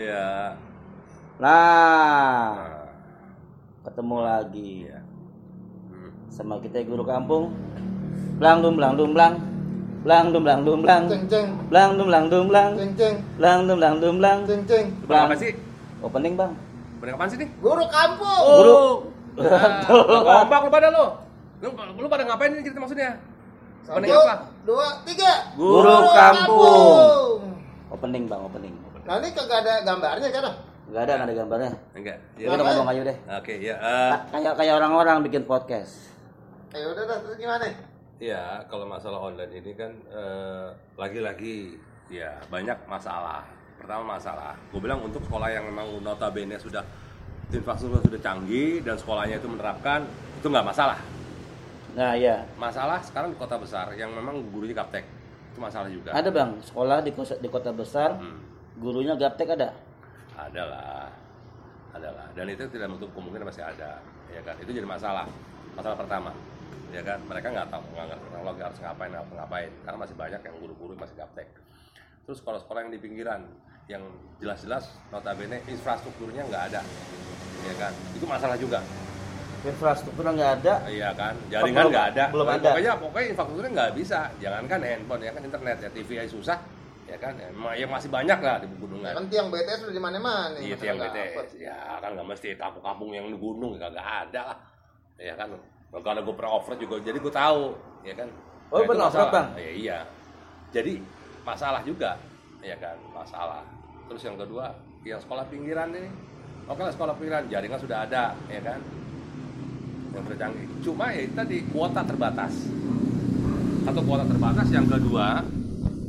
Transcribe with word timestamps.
Ya. 0.00 0.56
Nah, 1.36 2.56
Nah, 2.56 2.88
ketemu 3.84 4.16
lagi 4.24 4.88
iya. 4.88 4.98
Hmm. 5.92 6.08
sama 6.32 6.56
kita 6.64 6.80
guru 6.88 7.04
kampung. 7.04 7.52
Blang 8.40 8.64
dum 8.64 8.80
blang 8.80 8.96
dum 8.96 9.12
blang. 9.12 9.36
Blang 10.00 10.32
dum 10.32 10.40
blang 10.40 10.64
dum 10.64 10.80
blang. 10.80 11.04
Ceng 11.04 11.28
ceng, 11.28 11.48
Blang 11.68 12.00
dum 12.00 12.08
blang 12.08 12.26
dum 12.32 12.48
blang. 12.48 12.72
ceng 12.80 12.92
ceng, 12.96 13.14
Blang 13.36 13.68
dum 13.68 13.76
blang 13.76 13.96
dum 14.00 14.14
blang. 14.16 14.38
ceng 14.48 14.62
ceng. 14.64 14.86
Bang 15.04 15.28
apa 15.28 15.36
sih? 15.36 15.52
Opening, 16.00 16.32
Bang. 16.32 16.56
Bener 16.96 17.12
apaan 17.12 17.28
sih 17.28 17.36
nih? 17.36 17.48
Guru 17.60 17.84
kampung. 17.92 18.40
Guru. 18.56 18.82
Nah, 19.36 19.84
kompak 20.40 20.60
lu 20.64 20.70
pada 20.72 20.88
lu. 20.88 21.06
Lu, 21.60 21.68
lu 21.76 22.08
pada 22.08 22.24
ngapain 22.24 22.56
ini 22.56 22.64
cerita 22.64 22.80
maksudnya? 22.80 23.20
Satu, 23.84 24.00
Bener 24.00 24.16
apa? 24.16 24.48
dua, 24.64 24.86
tiga. 25.04 25.32
Guru 25.60 25.96
kampung. 26.08 27.36
Opening, 27.92 28.24
Bang, 28.24 28.48
opening. 28.48 28.72
Nah 29.10 29.18
ini 29.18 29.34
kagak 29.34 29.66
ada 29.66 29.82
gambarnya 29.82 30.28
kan? 30.30 30.42
Enggak 30.86 31.02
ada, 31.02 31.12
nggak 31.12 31.26
ada 31.26 31.34
gambarnya. 31.34 31.70
Enggak. 31.92 32.16
Ya, 32.34 32.40
Ya. 32.40 32.48
kita 32.48 32.62
ngomong 32.62 32.88
aja 32.88 33.02
deh. 33.02 33.16
Oke, 33.28 33.54
ya. 33.58 33.74
eh, 33.74 34.10
Ka- 34.12 34.24
Kayak 34.30 34.54
kayak 34.54 34.74
orang-orang 34.78 35.16
bikin 35.26 35.42
podcast. 35.42 36.14
Eh 36.70 36.86
udah 36.86 37.02
dah, 37.02 37.18
terus 37.18 37.34
gimana? 37.34 37.66
Ya, 38.22 38.62
kalau 38.70 38.86
masalah 38.86 39.18
online 39.18 39.50
ini 39.50 39.74
kan 39.74 39.90
eh, 40.06 40.66
lagi-lagi 40.94 41.74
ya 42.06 42.38
banyak 42.46 42.78
masalah. 42.86 43.42
Pertama 43.74 44.14
masalah, 44.14 44.54
gue 44.70 44.78
bilang 44.78 45.00
untuk 45.00 45.24
sekolah 45.24 45.48
yang 45.48 45.66
memang 45.66 45.90
notabene 45.98 46.54
sudah 46.54 46.86
infrastruktur 47.50 47.98
sudah 48.04 48.20
canggih 48.20 48.78
dan 48.78 48.94
sekolahnya 48.94 49.42
itu 49.42 49.48
menerapkan 49.48 50.06
itu 50.36 50.46
nggak 50.46 50.62
masalah. 50.64 51.02
Nah, 51.90 52.14
iya. 52.14 52.46
Masalah 52.54 53.02
sekarang 53.02 53.34
di 53.34 53.38
kota 53.40 53.58
besar 53.58 53.90
yang 53.96 54.14
memang 54.14 54.38
gurunya 54.46 54.70
gaptek 54.72 55.02
itu 55.50 55.58
masalah 55.58 55.90
juga. 55.90 56.14
Ada, 56.14 56.30
Bang. 56.30 56.62
Sekolah 56.62 57.02
di 57.02 57.10
kota, 57.10 57.34
di 57.34 57.48
kota 57.48 57.70
besar, 57.72 58.14
Hmm, 58.14 58.38
gurunya 58.80 59.14
gaptek 59.14 59.52
ada. 59.52 59.76
ada 60.40 60.62
lah, 60.64 61.06
ada 61.92 62.08
lah. 62.16 62.26
Dan 62.32 62.48
itu 62.48 62.64
tidak 62.72 62.88
menutup 62.88 63.12
kemungkinan 63.12 63.52
masih 63.52 63.60
ada, 63.60 64.00
ya 64.32 64.40
kan? 64.40 64.56
Itu 64.56 64.72
jadi 64.72 64.88
masalah. 64.88 65.28
Masalah 65.76 65.96
pertama, 66.00 66.32
ya 66.88 67.04
kan? 67.04 67.20
Mereka 67.28 67.46
nggak 67.52 67.68
tahu 67.68 67.84
nggak 67.92 68.06
ngerti 68.08 68.24
teknologi 68.24 68.60
harus 68.64 68.78
ngapain 68.80 69.12
harus 69.12 69.32
ngapain 69.36 69.70
karena 69.84 69.98
masih 70.00 70.16
banyak 70.16 70.40
yang 70.40 70.56
guru-guru 70.56 70.92
masih 70.96 71.14
gaptek. 71.20 71.48
Terus 72.24 72.40
sekolah-sekolah 72.40 72.80
yang 72.88 72.92
di 72.96 73.00
pinggiran 73.00 73.40
yang 73.84 74.02
jelas-jelas 74.40 74.88
notabene 75.12 75.60
infrastrukturnya 75.68 76.48
nggak 76.48 76.62
ada, 76.72 76.80
ya 77.68 77.74
kan? 77.76 77.92
Itu 78.16 78.24
masalah 78.24 78.56
juga, 78.56 78.80
Infrastruktur 79.60 80.24
nggak 80.24 80.64
ada. 80.64 80.74
iya 80.88 81.12
kan? 81.12 81.36
Jaringan 81.52 81.92
nggak 81.92 82.06
ada, 82.16 82.24
belum 82.32 82.48
ada. 82.48 82.70
Pokoknya 82.72 82.92
pokoknya 82.96 83.26
infrastrukturnya 83.36 83.72
nggak 83.76 83.92
bisa. 83.92 84.18
Jangankan 84.40 84.80
handphone 84.80 85.20
ya 85.20 85.30
kan 85.36 85.42
internet 85.44 85.76
ya 85.84 85.90
TV 85.92 86.08
aja 86.16 86.30
susah, 86.32 86.58
ya 87.10 87.18
kan? 87.18 87.34
Ya, 87.34 87.50
yang 87.74 87.90
masih 87.90 88.08
banyak 88.08 88.38
lah 88.38 88.56
di 88.62 88.66
pegunungan. 88.70 89.10
Ya 89.10 89.18
kan 89.18 89.26
tiang 89.26 89.48
BTS 89.50 89.80
udah 89.90 89.94
di 89.98 90.02
mana-mana. 90.02 90.56
Iya 90.62 90.74
masa 90.78 90.82
tiang 90.86 90.96
nggak 90.96 91.10
BTS. 91.10 91.26
dapet? 91.34 91.46
Ya 91.58 91.78
kan 91.98 92.10
nggak 92.14 92.28
mesti 92.30 92.48
kampung-kampung 92.54 93.10
yang 93.10 93.26
di 93.26 93.38
gunung 93.38 93.74
kagak 93.74 94.06
ada 94.06 94.40
lah. 94.54 94.58
Ya 95.18 95.34
kan. 95.34 95.50
Kalau 95.90 96.22
gue 96.22 96.34
pernah 96.38 96.52
offroad 96.54 96.78
juga, 96.78 97.02
jadi 97.02 97.18
gue 97.18 97.34
tahu, 97.34 97.74
ya 98.06 98.14
kan. 98.14 98.30
Oh, 98.70 98.78
itu 98.78 98.94
pernah 98.94 99.10
offroad. 99.10 99.34
Bang? 99.34 99.48
Ya, 99.58 99.70
iya. 99.74 99.98
Jadi 100.70 101.02
masalah 101.42 101.82
juga, 101.82 102.14
ya 102.62 102.78
kan, 102.78 102.94
masalah. 103.10 103.66
Terus 104.06 104.22
yang 104.22 104.38
kedua, 104.38 104.70
yang 105.02 105.18
sekolah 105.18 105.50
pinggiran 105.50 105.90
ini, 105.90 106.06
oke 106.70 106.78
lah 106.78 106.94
sekolah 106.94 107.18
pinggiran, 107.18 107.42
jaringan 107.50 107.80
sudah 107.82 108.06
ada, 108.06 108.38
ya 108.46 108.62
kan. 108.62 108.78
Yang 110.14 110.22
sudah 110.30 110.38
canggih. 110.38 110.66
Cuma 110.86 111.10
ya 111.10 111.20
itu 111.26 111.34
tadi 111.34 111.56
kuota 111.74 112.06
terbatas. 112.06 112.54
Satu 113.82 114.00
kuota 114.06 114.24
terbatas, 114.30 114.70
yang 114.70 114.86
kedua, 114.86 115.42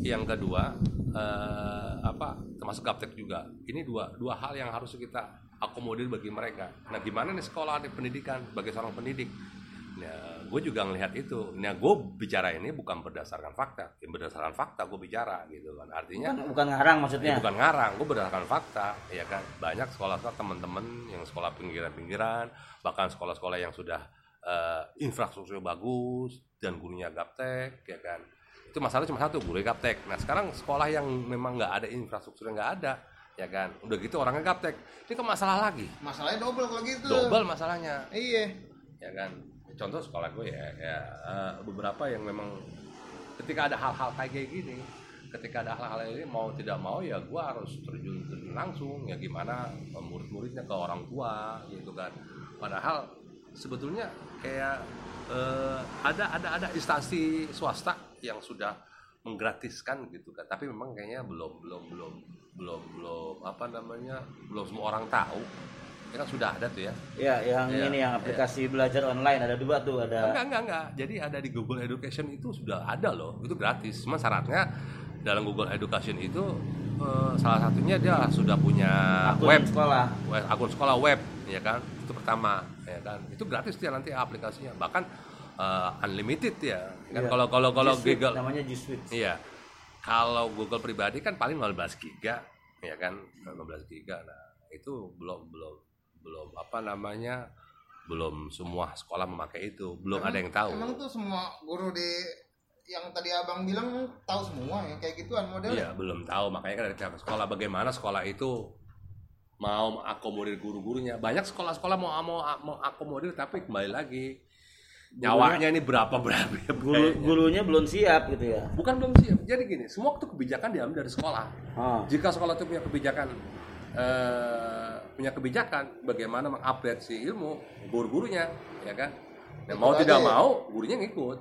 yang 0.06 0.24
kedua 0.30 0.78
eh, 1.12 1.94
apa 2.02 2.40
termasuk 2.58 2.84
gaptek 2.84 3.12
juga. 3.14 3.46
Ini 3.68 3.84
dua 3.84 4.12
dua 4.16 4.36
hal 4.40 4.56
yang 4.56 4.72
harus 4.72 4.96
kita 4.96 5.22
akomodir 5.62 6.10
bagi 6.10 6.34
mereka. 6.34 6.72
Nah, 6.90 7.00
gimana 7.00 7.32
nih 7.32 7.46
sekolah 7.46 7.86
di 7.86 7.90
pendidikan 7.94 8.42
sebagai 8.50 8.74
seorang 8.74 8.98
pendidik? 8.98 9.30
Nah, 10.02 10.42
gue 10.50 10.62
juga 10.66 10.82
ngelihat 10.88 11.14
itu. 11.14 11.54
Nah, 11.54 11.78
gue 11.78 11.94
bicara 12.18 12.50
ini 12.56 12.74
bukan 12.74 13.06
berdasarkan 13.06 13.54
fakta, 13.54 14.02
ya, 14.02 14.08
berdasarkan 14.10 14.56
fakta 14.58 14.90
gue 14.90 14.98
bicara 14.98 15.46
gitu 15.54 15.78
kan. 15.78 15.94
Artinya 15.94 16.34
Bukan, 16.34 16.50
bukan 16.50 16.66
ngarang 16.74 16.98
maksudnya. 17.06 17.34
bukan 17.38 17.56
ngarang, 17.60 17.92
gue 18.02 18.08
berdasarkan 18.10 18.46
fakta, 18.50 18.88
ya 19.14 19.26
kan. 19.30 19.44
Banyak 19.62 19.94
sekolah-sekolah 19.94 20.34
teman-teman 20.34 20.86
yang 21.14 21.22
sekolah 21.22 21.54
pinggiran-pinggiran, 21.60 22.50
bahkan 22.82 23.12
sekolah-sekolah 23.14 23.62
yang 23.62 23.70
sudah 23.76 24.02
eh, 24.42 25.06
infrastrukturnya 25.06 25.62
bagus 25.62 26.42
dan 26.58 26.82
gurunya 26.82 27.14
gaptek, 27.14 27.86
ya 27.86 28.00
kan. 28.02 28.26
Itu 28.72 28.80
masalah 28.80 29.04
cuma 29.04 29.20
satu, 29.20 29.44
guru 29.44 29.60
gaptek. 29.60 30.08
Nah 30.08 30.16
sekarang 30.16 30.56
sekolah 30.56 30.88
yang 30.88 31.04
memang 31.04 31.60
nggak 31.60 31.72
ada 31.84 31.88
infrastrukturnya 31.92 32.56
nggak 32.56 32.72
ada, 32.80 32.94
ya 33.36 33.48
kan. 33.52 33.76
Udah 33.84 34.00
gitu 34.00 34.16
orangnya 34.16 34.48
gaptek. 34.48 34.80
Ini 35.12 35.14
ke 35.20 35.24
masalah 35.28 35.60
lagi, 35.68 35.92
Masalahnya 36.00 36.40
double 36.40 36.72
kalau 36.72 36.82
gitu. 36.88 37.08
double 37.12 37.44
masalahnya, 37.44 38.08
Iya. 38.16 38.48
ya 39.04 39.12
kan. 39.12 39.36
Contoh 39.76 40.00
sekolah 40.00 40.32
gue 40.32 40.56
ya, 40.56 40.68
ya 40.80 40.98
eh, 41.04 41.54
beberapa 41.68 42.08
yang 42.08 42.24
memang 42.24 42.64
ketika 43.44 43.68
ada 43.68 43.76
hal-hal 43.76 44.16
kayak 44.16 44.48
gini, 44.48 44.80
ketika 45.36 45.68
ada 45.68 45.76
hal-hal 45.76 46.08
ini 46.12 46.24
mau 46.24 46.52
tidak 46.56 46.80
mau 46.80 47.04
ya 47.04 47.20
gue 47.20 47.42
harus 47.44 47.76
terjun 47.84 48.24
terjun 48.24 48.56
langsung 48.56 49.04
ya 49.04 49.16
gimana 49.20 49.68
murid-muridnya 49.96 50.64
ke 50.64 50.72
orang 50.76 51.04
tua 51.12 51.60
gitu 51.68 51.92
kan. 51.92 52.12
Padahal 52.56 53.04
sebetulnya 53.52 54.08
kayak 54.40 54.80
eh, 55.28 55.80
ada 56.08 56.40
ada 56.40 56.48
ada 56.56 56.68
instansi 56.72 57.52
swasta 57.52 58.11
yang 58.22 58.40
sudah 58.40 58.78
menggratiskan 59.22 60.10
gitu 60.10 60.34
kan, 60.34 60.46
tapi 60.50 60.66
memang 60.66 60.98
kayaknya 60.98 61.22
belum 61.22 61.62
belum 61.62 61.84
belum 61.94 62.14
belum 62.58 62.82
belum 62.98 63.36
apa 63.46 63.66
namanya 63.70 64.18
belum 64.50 64.66
semua 64.66 64.86
orang 64.94 65.06
tahu. 65.10 65.42
Ya 66.12 66.20
kan 66.20 66.28
sudah 66.28 66.50
ada 66.60 66.68
tuh 66.68 66.84
ya. 66.84 66.94
Ya, 67.16 67.36
yang 67.40 67.72
Iya, 67.72 67.88
ini 67.88 67.98
yang 68.04 68.20
aplikasi 68.20 68.68
belajar 68.68 69.08
online 69.08 69.48
ada 69.48 69.56
dua 69.56 69.80
tuh, 69.80 70.04
ada 70.04 70.28
Enggak, 70.28 70.44
enggak, 70.44 70.62
enggak. 70.68 70.86
Jadi 71.00 71.14
ada 71.24 71.38
di 71.40 71.50
Google 71.56 71.80
Education 71.88 72.28
itu 72.36 72.52
sudah 72.52 72.84
ada 72.84 73.16
loh. 73.16 73.40
Itu 73.40 73.56
gratis. 73.56 74.04
Cuma 74.04 74.20
syaratnya 74.20 74.68
dalam 75.24 75.48
Google 75.48 75.72
Education 75.72 76.20
itu 76.20 76.44
eh, 77.00 77.34
salah 77.40 77.64
satunya 77.64 77.96
dia 77.96 78.20
sudah 78.28 78.60
punya 78.60 78.92
akun 79.32 79.48
web, 79.56 79.64
sekolah. 79.64 80.06
web, 80.28 80.44
akun 80.52 80.70
sekolah 80.76 80.96
web, 81.00 81.20
ya 81.48 81.62
kan? 81.64 81.80
Itu 82.04 82.12
pertama, 82.12 82.60
ya 82.84 83.00
kan? 83.00 83.24
Itu 83.32 83.48
gratis 83.48 83.80
dia 83.80 83.96
nanti 83.96 84.12
aplikasinya. 84.12 84.76
Bahkan 84.76 85.31
eh, 85.62 85.90
unlimited 86.06 86.56
ya. 86.58 86.82
Kan 87.14 87.22
Iya. 87.26 87.30
kalau 87.30 87.46
kalau 87.52 87.70
kalau 87.72 87.94
Google 88.02 88.34
namanya 88.34 88.62
G 88.66 88.72
Suite. 88.74 89.06
Iya. 89.14 89.38
Kalau 90.02 90.50
Google 90.58 90.82
pribadi 90.82 91.22
kan 91.22 91.38
paling 91.38 91.62
15 91.62 91.94
giga, 92.02 92.42
ya 92.82 92.96
kan? 92.98 93.14
15 93.46 93.86
giga. 93.86 94.18
Nah, 94.26 94.58
itu 94.74 95.14
belum 95.22 95.54
belum 95.54 95.76
belum 96.26 96.48
apa 96.58 96.82
namanya? 96.82 97.54
Belum 98.10 98.50
semua 98.50 98.98
sekolah 98.98 99.30
memakai 99.30 99.78
itu. 99.78 99.94
Belum 100.02 100.26
ada 100.26 100.38
yang 100.42 100.50
tahu. 100.50 100.74
Emang 100.74 100.98
tuh 100.98 101.06
semua 101.06 101.54
guru 101.62 101.94
di 101.94 102.10
yang 102.90 103.14
tadi 103.14 103.30
abang 103.30 103.64
bilang 103.64 104.10
tahu 104.26 104.42
semua 104.42 104.84
yang 104.90 104.98
kayak 104.98 105.22
gituan 105.22 105.48
modelnya. 105.54 105.78
Iya, 105.78 105.90
belum 105.94 106.26
tahu. 106.26 106.50
Makanya 106.50 106.76
kan 106.76 106.86
dari 106.90 106.98
pihak 106.98 107.22
sekolah 107.22 107.46
bagaimana 107.46 107.94
sekolah 107.94 108.26
itu 108.26 108.74
mau 109.62 110.02
mengakomodir 110.02 110.58
guru-gurunya. 110.58 111.22
Banyak 111.22 111.46
sekolah-sekolah 111.46 111.96
mau 112.02 112.10
mau 112.26 112.42
mau 112.66 112.76
akomodir 112.82 113.38
tapi 113.38 113.62
kembali 113.70 113.94
lagi 113.94 114.42
nyawanya 115.12 115.68
ini 115.70 115.84
berapa 115.84 116.16
berapa 116.24 116.56
ya 116.56 116.72
Guru, 116.72 117.08
gurunya 117.20 117.62
belum 117.62 117.84
siap 117.84 118.32
gitu 118.32 118.56
ya. 118.56 118.64
Bukan 118.72 118.96
belum 118.96 119.14
siap. 119.20 119.38
Jadi 119.44 119.62
gini, 119.68 119.86
semua 119.92 120.16
itu 120.16 120.26
kebijakan 120.26 120.72
diambil 120.72 121.04
dari 121.04 121.12
sekolah. 121.12 121.46
Oh. 121.76 122.00
Jika 122.08 122.32
sekolah 122.32 122.56
itu 122.56 122.64
punya 122.64 122.82
kebijakan 122.82 123.28
eh, 123.92 124.94
punya 125.20 125.32
kebijakan 125.36 125.84
bagaimana 126.08 126.48
mengupdate 126.48 127.04
si 127.04 127.20
ilmu 127.28 127.60
guru-gurunya, 127.92 128.48
ya 128.88 128.94
kan? 128.96 129.12
Nah, 129.68 129.76
mau 129.78 129.94
tidak 129.94 130.18
aja. 130.18 130.28
mau 130.32 130.48
gurunya 130.72 130.96
ngikut. 130.98 131.40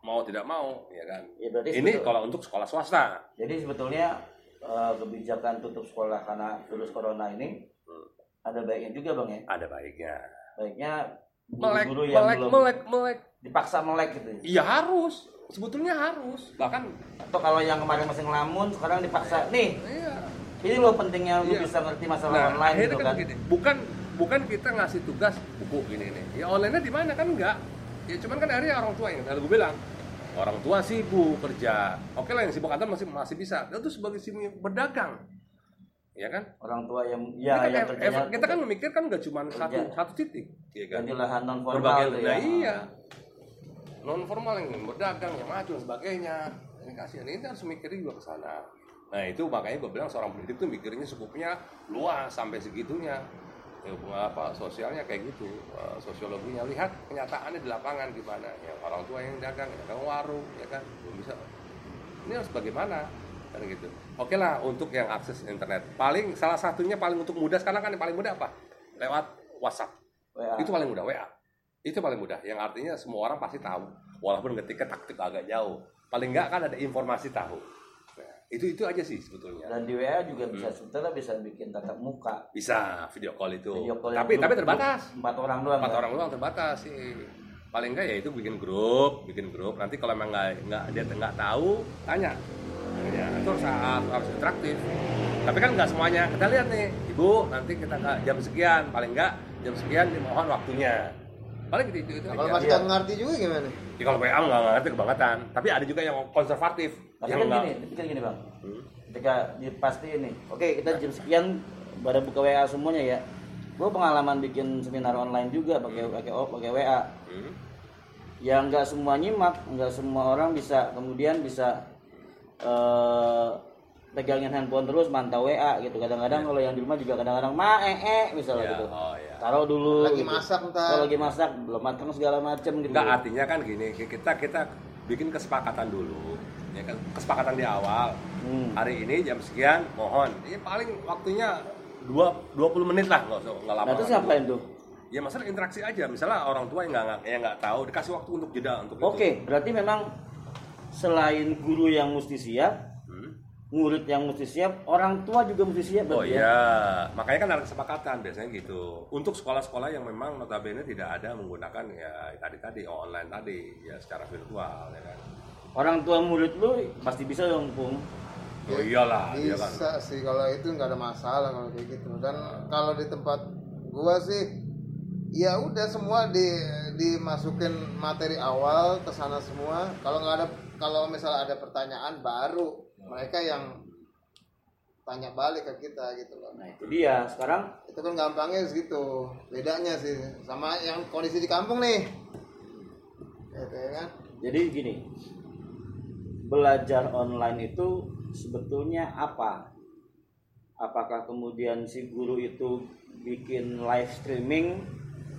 Mau 0.00 0.24
tidak 0.24 0.48
mau, 0.48 0.88
ya 0.88 1.04
kan? 1.04 1.22
Ya, 1.36 1.48
berarti 1.52 1.76
Ini 1.76 2.00
kalau 2.00 2.24
untuk 2.24 2.40
sekolah 2.40 2.64
swasta. 2.64 3.20
Jadi 3.36 3.60
sebetulnya 3.60 4.24
eh, 4.60 4.92
kebijakan 4.96 5.60
tutup 5.60 5.84
sekolah 5.84 6.24
karena 6.24 6.64
virus 6.68 6.90
corona 6.90 7.28
ini 7.30 7.68
Hmm. 7.80 8.06
ada 8.46 8.62
baiknya 8.62 8.94
juga 8.94 9.10
bang 9.18 9.28
ya. 9.34 9.40
ada 9.50 9.66
baiknya 9.66 10.14
Baiknya 10.54 10.92
melek 11.50 11.86
yang 12.06 12.24
melek 12.24 12.38
melek 12.46 12.78
melek 12.86 13.18
dipaksa 13.40 13.80
melek 13.82 14.10
gitu. 14.16 14.28
ya. 14.28 14.38
iya 14.44 14.62
harus 14.62 15.26
sebetulnya 15.50 15.94
harus 15.96 16.54
bahkan 16.54 16.86
Atau 17.20 17.38
kalau 17.38 17.62
yang 17.62 17.78
kemarin 17.78 18.10
masih 18.10 18.26
ngelamun 18.26 18.74
sekarang 18.74 18.98
dipaksa 19.02 19.46
nih. 19.54 19.78
iya 19.82 20.14
Ini 20.60 20.76
loh 20.76 20.92
pentingnya 20.92 21.40
lu 21.40 21.56
Iya. 21.56 21.62
bisa 21.64 21.78
ngerti 21.80 22.04
masalah 22.04 22.34
nah 22.36 22.46
online 22.52 22.76
gitu 22.84 22.96
kan 23.00 23.16
kan. 23.16 23.38
bukan 23.48 23.76
bukan 24.20 24.40
kita 24.44 24.68
ngasih 24.76 25.00
tugas 25.08 25.34
buku 25.64 25.78
gini 25.88 26.12
nih 26.12 26.44
ya 26.44 26.46
online 26.52 26.76
nya 26.76 26.82
di 26.84 26.92
mana 26.92 27.12
kan 27.16 27.24
enggak 27.24 27.56
ya 28.04 28.16
cuman 28.20 28.36
kan 28.36 28.48
akhirnya 28.52 28.74
orang 28.76 28.92
tua 28.92 29.08
yang 29.08 29.24
tadi 29.24 29.40
gue 29.40 29.48
bilang 29.48 29.74
orang 30.36 30.56
tua 30.60 30.78
sibuk 30.84 31.40
kerja 31.40 31.96
oke 32.12 32.28
lah 32.28 32.42
yang 32.44 32.52
sibuk 32.52 32.68
kantor 32.68 32.92
masih 32.92 33.06
masih 33.08 33.36
bisa 33.40 33.64
itu 33.72 33.88
sebagai 33.88 34.20
sibuk 34.20 34.52
berdagang 34.60 35.16
ya 36.20 36.28
kan 36.28 36.44
Orang 36.60 36.84
tua 36.84 37.08
yang 37.08 37.22
ya 37.40 37.56
kita, 37.56 37.64
yang 37.64 37.72
kan, 37.72 37.88
kerjanya 37.96 38.20
kita 38.28 38.44
kan 38.44 38.58
memikir 38.60 38.88
kan 38.92 39.02
nggak 39.08 39.22
cuma 39.24 39.40
satu 39.48 39.80
satu 39.96 40.12
titik 40.12 40.46
ya 40.76 40.84
kan 40.92 41.00
ganti 41.00 41.12
lahan 41.16 41.42
non 41.48 41.58
formal 41.64 41.80
berbagai 41.80 42.20
nah 42.20 42.36
ya. 42.36 42.36
iya 42.44 42.76
non 44.04 44.20
formal 44.28 44.54
yang 44.60 44.84
berdagang 44.84 45.32
yang 45.40 45.48
maju 45.48 45.70
dan 45.72 45.80
sebagainya 45.80 46.36
ini 46.84 46.92
kasihan 46.92 47.24
ini 47.24 47.40
harus 47.40 47.64
mikirin 47.64 48.04
juga 48.04 48.20
ke 48.20 48.22
sana 48.28 48.60
Nah 49.10 49.26
itu 49.26 49.42
makanya 49.50 49.82
gue 49.82 49.90
bilang 49.90 50.06
seorang 50.06 50.30
pendidik 50.34 50.62
tuh 50.62 50.70
mikirnya 50.70 51.02
skupnya 51.02 51.58
luas 51.90 52.30
sampai 52.30 52.62
segitunya. 52.62 53.18
Ya, 53.80 53.96
apa 53.96 54.52
sosialnya 54.52 55.08
kayak 55.08 55.32
gitu, 55.34 55.48
eh, 55.48 55.96
sosiologinya 56.04 56.68
lihat 56.68 56.92
kenyataannya 57.08 57.64
di 57.64 57.68
lapangan 57.68 58.12
gimana. 58.12 58.48
Ya 58.60 58.76
orang 58.84 59.02
tua 59.08 59.24
yang 59.24 59.40
dagang, 59.40 59.72
dagang 59.72 60.04
warung, 60.04 60.44
ya 60.60 60.68
kan, 60.68 60.84
belum 61.00 61.14
bisa. 61.16 61.32
Ini 62.28 62.32
harus 62.36 62.50
bagaimana? 62.52 63.08
Kan 63.50 63.60
gitu. 63.66 63.88
Oke 64.14 64.34
lah 64.38 64.62
untuk 64.62 64.94
yang 64.94 65.10
akses 65.10 65.42
internet. 65.46 65.82
Paling 65.98 66.38
salah 66.38 66.58
satunya 66.58 66.94
paling 66.94 67.18
untuk 67.18 67.34
mudah 67.34 67.58
sekarang 67.58 67.82
kan 67.82 67.90
yang 67.90 68.02
paling 68.02 68.16
mudah 68.16 68.38
apa? 68.38 68.54
Lewat 68.98 69.24
WhatsApp. 69.58 69.90
WA. 70.34 70.56
Itu 70.62 70.70
paling 70.70 70.88
mudah 70.88 71.04
WA. 71.04 71.26
Itu 71.82 71.98
paling 71.98 72.20
mudah. 72.20 72.38
Yang 72.46 72.58
artinya 72.60 72.92
semua 72.94 73.30
orang 73.30 73.38
pasti 73.42 73.58
tahu. 73.58 73.88
Walaupun 74.20 74.54
ketika 74.64 74.86
taktik 74.86 75.18
agak 75.18 75.48
jauh. 75.48 75.82
Paling 76.10 76.34
enggak 76.34 76.48
kan 76.50 76.60
ada 76.66 76.76
informasi 76.76 77.30
tahu. 77.30 77.58
Nah, 78.18 78.34
itu 78.50 78.74
itu 78.74 78.82
aja 78.82 79.02
sih 79.02 79.22
sebetulnya. 79.22 79.70
Dan 79.70 79.86
di 79.86 79.94
WA 79.94 80.26
juga 80.26 80.50
bisa 80.50 80.68
sebetulnya 80.74 81.10
bisa 81.14 81.38
bikin 81.38 81.70
tatap 81.70 81.98
muka. 81.98 82.50
Bisa 82.50 83.06
video 83.14 83.34
call 83.38 83.58
itu. 83.58 83.72
Video 83.74 83.96
call 83.98 84.14
tapi 84.14 84.38
tapi 84.38 84.54
terbatas. 84.58 85.14
Empat 85.14 85.34
orang 85.38 85.58
doang. 85.62 85.78
Empat 85.78 85.92
kan? 85.94 85.98
orang 86.02 86.10
doang 86.14 86.30
terbatas 86.30 86.76
sih. 86.82 87.14
Paling 87.70 87.94
enggak 87.94 88.06
ya 88.10 88.16
itu 88.18 88.34
bikin 88.34 88.58
grup, 88.58 89.22
bikin 89.30 89.54
grup. 89.54 89.78
Nanti 89.78 89.94
kalau 89.94 90.18
emang 90.18 90.34
nggak 90.34 90.66
nggak 90.66 90.82
dia 90.90 91.06
nggak 91.06 91.38
tahu, 91.38 91.86
tanya. 92.02 92.34
Ya, 93.20 93.26
itu 93.36 93.50
harus, 93.52 93.64
harus 94.08 94.28
interaktif. 94.32 94.76
Tapi 95.40 95.58
kan 95.60 95.70
nggak 95.76 95.88
semuanya. 95.88 96.22
Kita 96.32 96.44
lihat 96.48 96.66
nih, 96.68 96.84
ibu 97.12 97.30
nanti 97.52 97.72
kita 97.76 97.94
nggak 97.96 98.16
jam 98.24 98.36
sekian, 98.40 98.82
paling 98.88 99.10
nggak 99.12 99.32
jam 99.60 99.74
sekian 99.76 100.06
dimohon 100.08 100.46
waktunya. 100.48 101.12
Paling 101.70 101.86
gitu 101.92 101.98
itu, 102.02 102.12
itu 102.18 102.26
Nah, 102.26 102.34
kalau 102.34 102.48
masih 102.50 102.66
Iya. 102.66 102.74
nggak 102.74 102.88
ngerti 102.90 103.12
juga 103.14 103.32
gimana 103.38 103.68
Ya, 103.70 104.02
kalau 104.02 104.18
WA 104.18 104.38
nggak 104.40 104.60
ngerti 104.74 104.88
kebangetan. 104.90 105.36
Tapi 105.52 105.68
ada 105.68 105.84
juga 105.84 106.00
yang 106.02 106.16
konservatif. 106.32 106.90
Tapi 107.20 107.28
yang 107.30 107.38
kan 107.38 107.46
nggak- 107.46 107.62
gini, 107.62 107.74
tapi 107.78 107.94
kan 107.94 108.04
gini 108.08 108.20
bang. 108.20 108.36
Hmm. 108.60 108.80
Ketika 109.10 109.34
dipasti 109.60 110.08
ini, 110.08 110.30
oke 110.48 110.66
kita 110.80 110.90
jam 110.98 111.12
sekian 111.12 111.44
pada 112.00 112.18
buka 112.18 112.38
WA 112.40 112.64
semuanya 112.64 113.02
ya. 113.06 113.18
Gue 113.76 113.88
pengalaman 113.88 114.40
bikin 114.40 114.80
seminar 114.80 115.14
online 115.14 115.48
juga 115.48 115.78
pakai 115.78 116.08
pakai 116.10 116.32
oh, 116.32 116.48
pakai 116.48 116.70
WA. 116.70 117.00
Hmm. 117.28 117.52
Ya 118.40 118.56
nggak 118.58 118.88
semua 118.88 119.14
nyimak, 119.14 119.60
nggak 119.68 119.92
semua 119.92 120.32
orang 120.32 120.56
bisa 120.56 120.90
kemudian 120.90 121.44
bisa 121.44 121.84
eh 122.60 123.48
pegangin 124.10 124.50
handphone 124.50 124.90
terus 124.90 125.06
mantau 125.06 125.46
WA 125.46 125.78
gitu. 125.80 125.96
Kadang-kadang 125.96 126.42
kalau 126.42 126.58
yang 126.58 126.74
di 126.74 126.82
rumah 126.82 126.98
juga 126.98 127.14
kadang-kadang 127.22 127.54
ma 127.54 127.78
eh 127.80 127.94
eh 127.96 128.26
misalnya 128.34 128.66
Ya, 128.66 128.70
gitu. 128.74 128.84
oh 128.90 129.14
ya. 129.14 129.34
Taruh 129.38 129.64
dulu. 129.64 129.94
lagi 130.02 130.20
gitu. 130.20 130.30
masak 130.30 130.60
ntar 130.68 130.88
Kalau 130.90 131.02
lagi 131.06 131.16
masak 131.16 131.50
belum 131.62 131.82
matang 131.82 132.10
segala 132.10 132.38
macem 132.42 132.72
gitu. 132.82 132.90
Enggak 132.90 133.06
artinya 133.08 133.44
kan 133.46 133.58
gini, 133.62 133.86
kita 133.94 134.32
kita 134.34 134.60
bikin 135.06 135.30
kesepakatan 135.30 135.86
dulu. 135.88 136.34
Ya 136.74 136.82
kan 136.86 136.96
kesepakatan 137.14 137.54
di 137.54 137.64
awal. 137.66 138.14
Hmm. 138.42 138.74
Hari 138.74 139.06
ini 139.06 139.22
jam 139.22 139.38
sekian 139.38 139.86
mohon. 139.94 140.30
Ini 140.42 140.58
paling 140.58 140.90
waktunya 141.06 141.62
dua 142.02 142.34
20 142.58 142.90
menit 142.90 143.06
lah 143.06 143.22
nggak 143.22 143.46
usah 143.46 143.52
nggak 143.62 143.76
lama. 143.78 143.86
Nah 143.86 143.94
itu 143.94 144.04
lama. 144.04 144.10
siapain 144.10 144.42
tuh? 144.42 144.60
Ya 145.10 145.18
masalah 145.18 145.46
interaksi 145.46 145.82
aja. 145.82 146.06
Misalnya 146.06 146.46
orang 146.46 146.66
tua 146.66 146.82
yang 146.82 146.94
nggak 146.94 147.26
yang 147.26 147.40
nggak 147.42 147.58
tahu 147.58 147.86
dikasih 147.86 148.12
waktu 148.14 148.30
untuk 148.42 148.50
jeda 148.50 148.82
untuk 148.82 148.96
itu. 148.98 149.06
Oke, 149.06 149.28
berarti 149.42 149.70
memang 149.70 149.98
selain 150.90 151.54
guru 151.56 151.86
yang 151.86 152.10
mesti 152.10 152.36
siap, 152.36 152.74
Hmm. 153.06 153.34
murid 153.70 154.02
yang 154.04 154.26
mesti 154.26 154.42
siap, 154.44 154.82
orang 154.84 155.22
tua 155.22 155.42
juga 155.42 155.62
mesti 155.62 155.82
siap 155.84 156.06
Oh 156.06 156.22
berarti 156.22 156.34
ya. 156.34 156.38
iya, 156.38 156.58
makanya 157.14 157.38
kan 157.38 157.50
ada 157.54 157.62
kesepakatan 157.62 158.16
biasanya 158.20 158.48
gitu. 158.52 159.06
Untuk 159.10 159.32
sekolah-sekolah 159.32 159.90
yang 159.90 160.02
memang 160.02 160.36
notabene 160.36 160.82
tidak 160.82 161.18
ada 161.18 161.34
menggunakan 161.34 161.84
ya 161.90 162.12
tadi 162.36 162.58
tadi 162.58 162.82
online 162.84 163.26
tadi 163.26 163.58
ya 163.82 163.94
secara 163.96 164.26
virtual 164.26 164.90
ya 164.90 165.02
kan. 165.04 165.18
Orang 165.70 166.02
tua 166.02 166.18
murid 166.18 166.54
lu 166.56 166.70
pasti 167.00 167.22
bisa 167.22 167.46
dong, 167.46 167.70
Pung. 167.72 167.94
Oh 168.70 168.78
iyalah, 168.78 169.34
dia 169.34 169.54
kan. 169.54 169.66
bisa 169.66 169.98
sih 169.98 170.22
kalau 170.22 170.46
itu 170.46 170.66
nggak 170.66 170.86
ada 170.86 170.98
masalah 170.98 171.50
kalau 171.50 171.70
kayak 171.70 171.90
gitu 171.90 172.10
dan 172.18 172.34
kalau 172.70 172.94
di 172.94 173.06
tempat 173.06 173.40
gua 173.90 174.18
sih 174.18 174.46
ya 175.30 175.58
udah 175.58 175.86
semua 175.86 176.26
di 176.26 176.46
dimasukin 176.94 177.70
materi 177.96 178.34
awal 178.34 178.98
ke 179.00 179.10
sana 179.10 179.38
semua 179.40 179.90
kalau 180.02 180.18
nggak 180.20 180.36
ada 180.38 180.46
kalau 180.80 181.06
misalnya 181.12 181.44
ada 181.44 181.56
pertanyaan 181.60 182.24
baru 182.24 182.80
mereka 183.04 183.38
yang 183.44 183.84
tanya 185.04 185.30
balik 185.36 185.68
ke 185.68 185.88
kita 185.88 186.16
gitu 186.16 186.40
loh 186.40 186.56
Nah, 186.56 186.66
itu 186.72 186.84
dia. 186.88 187.28
Sekarang 187.28 187.72
itu 187.88 187.98
kan 188.00 188.12
gampangnya 188.16 188.64
segitu 188.66 189.28
bedanya 189.52 189.94
sih 190.00 190.16
sama 190.42 190.80
yang 190.80 191.04
kondisi 191.12 191.38
di 191.40 191.48
kampung 191.48 191.78
nih 191.84 192.08
gitu 193.52 193.76
ya 193.76 193.90
kan 193.92 194.08
jadi 194.40 194.60
gini. 194.72 194.94
Belajar 196.50 197.12
online 197.12 197.70
itu 197.70 198.08
sebetulnya 198.34 199.12
apa? 199.14 199.70
Apakah 200.80 201.28
kemudian 201.28 201.84
si 201.84 202.08
guru 202.08 202.40
itu 202.40 202.88
bikin 203.20 203.84
live 203.84 204.10
streaming, 204.10 204.80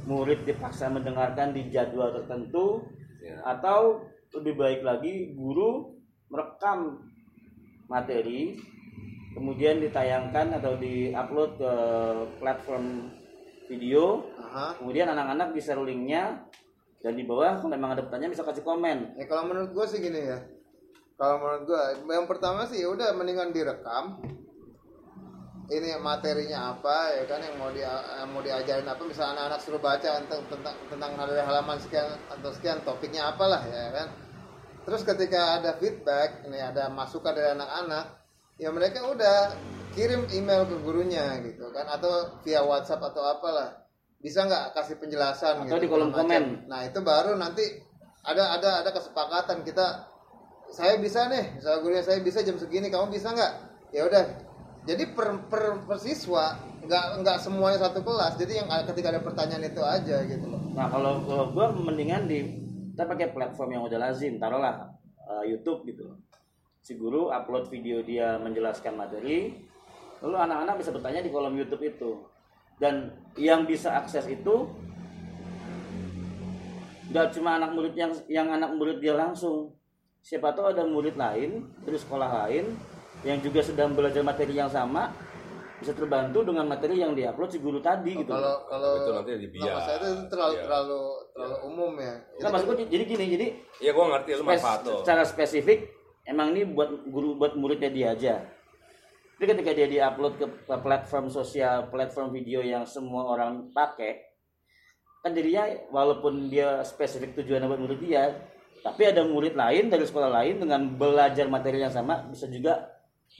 murid 0.06 0.46
dipaksa 0.46 0.88
mendengarkan 0.88 1.52
di 1.52 1.68
jadwal 1.74 2.14
tertentu, 2.14 2.86
Ya. 3.22 3.38
atau 3.46 4.02
lebih 4.36 4.54
baik 4.56 4.82
lagi 4.84 5.36
guru 5.36 5.96
merekam 6.32 7.04
materi 7.92 8.56
kemudian 9.36 9.84
ditayangkan 9.84 10.60
atau 10.60 10.76
diupload 10.80 11.60
ke 11.60 11.74
platform 12.40 13.12
video 13.68 14.28
Aha. 14.40 14.80
kemudian 14.80 15.12
anak-anak 15.12 15.56
bisa 15.56 15.76
linknya 15.76 16.48
dan 17.02 17.18
di 17.18 17.26
bawah 17.26 17.58
kalau 17.58 17.74
memang 17.74 17.98
ada 17.98 18.06
pertanyaan 18.06 18.34
bisa 18.34 18.46
kasih 18.46 18.62
komen 18.62 19.18
Ya 19.18 19.26
kalau 19.26 19.50
menurut 19.50 19.74
gue 19.74 19.86
sih 19.90 20.00
gini 20.00 20.22
ya. 20.22 20.40
Kalau 21.18 21.38
menurut 21.38 21.64
gue, 21.70 21.82
yang 22.14 22.30
pertama 22.30 22.66
sih 22.66 22.82
ya 22.82 22.90
udah 22.90 23.14
mendingan 23.14 23.54
direkam. 23.54 24.22
Ini 25.68 26.00
materinya 26.02 26.74
apa 26.74 27.16
ya 27.16 27.24
kan 27.30 27.40
yang 27.44 27.56
mau 27.62 27.70
yang 27.72 28.28
mau 28.34 28.42
diajarin 28.42 28.88
apa 28.88 29.02
misalnya 29.06 29.38
anak-anak 29.38 29.60
suruh 29.62 29.82
baca 29.82 30.10
tentang 30.24 30.42
tentang 30.50 30.76
tentang 30.90 31.12
halaman 31.20 31.78
sekian 31.80 32.08
atau 32.28 32.50
sekian 32.52 32.82
topiknya 32.82 33.30
apalah 33.30 33.62
ya 33.70 33.94
kan. 33.94 34.08
Terus 34.82 35.06
ketika 35.06 35.62
ada 35.62 35.78
feedback, 35.78 36.42
ini 36.50 36.58
ada 36.58 36.90
masukan 36.90 37.38
dari 37.38 37.54
anak-anak, 37.54 38.06
ya 38.58 38.74
mereka 38.74 39.06
udah 39.06 39.54
kirim 39.94 40.26
email 40.34 40.66
ke 40.66 40.76
gurunya 40.82 41.38
gitu 41.46 41.70
kan 41.70 41.86
atau 41.86 42.42
via 42.42 42.66
WhatsApp 42.66 43.04
atau 43.14 43.22
apalah. 43.22 43.86
Bisa 44.22 44.46
nggak 44.46 44.74
kasih 44.78 44.98
penjelasan 45.02 45.66
Atau 45.66 45.82
di 45.82 45.90
kolom 45.90 46.14
segala 46.14 46.26
macam. 46.26 46.30
komen. 46.30 46.46
Nah, 46.70 46.82
itu 46.86 47.00
baru 47.02 47.34
nanti 47.38 47.66
ada 48.22 48.58
ada 48.58 48.70
ada 48.86 48.90
kesepakatan 48.94 49.66
kita 49.66 50.06
saya 50.72 50.96
bisa 51.02 51.26
nih, 51.28 51.58
misalnya 51.58 51.80
gurunya 51.84 52.04
saya 52.06 52.18
bisa 52.24 52.40
jam 52.46 52.56
segini, 52.56 52.88
kamu 52.88 53.12
bisa 53.12 53.34
nggak? 53.34 53.54
Ya 53.92 54.08
udah. 54.08 54.24
Jadi 54.82 55.04
per, 55.14 55.46
per, 55.46 55.86
per 55.86 55.98
siswa 56.02 56.58
nggak 56.82 57.22
nggak 57.22 57.38
semuanya 57.38 57.86
satu 57.86 58.02
kelas. 58.02 58.38
Jadi 58.42 58.62
yang 58.62 58.68
ketika 58.90 59.14
ada 59.14 59.22
pertanyaan 59.22 59.70
itu 59.70 59.82
aja 59.86 60.18
gitu 60.26 60.46
loh. 60.50 60.62
nah 60.72 60.88
kalau 60.88 61.20
kalau 61.28 61.46
gue 61.52 61.66
mendingan 61.84 62.32
di 62.32 62.62
kita 62.96 63.04
pakai 63.08 63.28
platform 63.36 63.70
yang 63.76 63.84
udah 63.88 64.00
lazim 64.00 64.40
taruhlah 64.40 64.94
eh, 65.26 65.44
YouTube 65.52 65.84
gitu 65.90 66.16
si 66.82 66.98
guru 66.98 67.30
upload 67.30 67.70
video 67.70 68.02
dia 68.06 68.38
menjelaskan 68.42 68.98
materi 68.98 69.54
lalu 70.22 70.38
anak-anak 70.38 70.76
bisa 70.82 70.90
bertanya 70.94 71.22
di 71.26 71.30
kolom 71.34 71.54
YouTube 71.58 71.82
itu 71.82 72.26
dan 72.82 73.14
yang 73.38 73.66
bisa 73.70 73.94
akses 73.94 74.26
itu 74.26 74.70
nggak 77.10 77.28
cuma 77.38 77.58
anak 77.58 77.74
murid 77.74 77.94
yang 77.94 78.14
yang 78.26 78.48
anak 78.50 78.74
murid 78.74 78.98
dia 78.98 79.14
langsung 79.14 79.74
siapa 80.22 80.54
tahu 80.54 80.74
ada 80.74 80.86
murid 80.86 81.18
lain 81.18 81.70
dari 81.82 81.98
sekolah 81.98 82.30
lain 82.46 82.78
yang 83.22 83.38
juga 83.38 83.62
sedang 83.62 83.92
belajar 83.92 84.22
materi 84.22 84.54
yang 84.54 84.68
sama 84.68 85.14
bisa 85.78 85.92
terbantu 85.92 86.42
dengan 86.44 86.66
materi 86.68 86.96
yang 86.96 87.12
diupload 87.12 87.50
si 87.50 87.58
guru 87.58 87.78
tadi 87.78 88.14
gitu 88.14 88.30
Kalau 88.30 88.66
kalau 88.66 88.90
Itu 88.98 89.10
nanti 89.12 89.32
di 89.36 89.50
biar. 89.50 89.66
nama 89.68 89.82
saya 89.82 89.98
itu 90.00 90.10
terlalu 90.28 90.54
Iya. 90.54 90.62
terlalu 90.62 91.00
terlalu 91.32 91.56
umum 91.64 91.92
ya. 91.96 92.14
Nah, 92.38 92.50
maksud 92.52 92.66
gue 92.68 92.78
jadi 92.88 93.04
gini, 93.04 93.26
jadi 93.32 93.48
Iya, 93.80 93.92
gua 93.92 94.06
ngerti 94.12 94.30
lu 94.32 94.38
spes- 94.40 94.62
manfaat 94.62 94.80
tuh. 94.84 94.98
secara 95.02 95.24
spesifik 95.24 95.80
emang 96.24 96.54
ini 96.54 96.62
buat 96.68 96.90
guru 97.08 97.34
buat 97.34 97.54
muridnya 97.56 97.90
dia 97.90 98.08
aja. 98.12 98.36
Tapi 99.34 99.46
ketika 99.48 99.72
dia 99.72 99.88
diupload 99.88 100.34
ke, 100.36 100.46
ke 100.62 100.76
platform 100.78 101.26
sosial, 101.28 101.90
platform 101.90 102.30
video 102.30 102.62
yang 102.62 102.86
semua 102.86 103.26
orang 103.28 103.70
pakai, 103.72 104.22
kan 105.20 105.34
jadinya 105.34 105.66
walaupun 105.90 106.46
dia 106.46 106.82
spesifik 106.84 107.34
tujuannya 107.36 107.66
buat 107.66 107.82
murid 107.82 108.00
dia, 108.00 108.38
tapi 108.80 109.02
ada 109.04 109.22
murid 109.24 109.54
lain 109.56 109.90
dari 109.90 110.06
sekolah 110.06 110.30
lain 110.32 110.62
dengan 110.62 110.86
belajar 110.92 111.46
materi 111.48 111.78
yang 111.80 111.90
sama 111.90 112.22
bisa 112.24 112.46
juga 112.46 112.86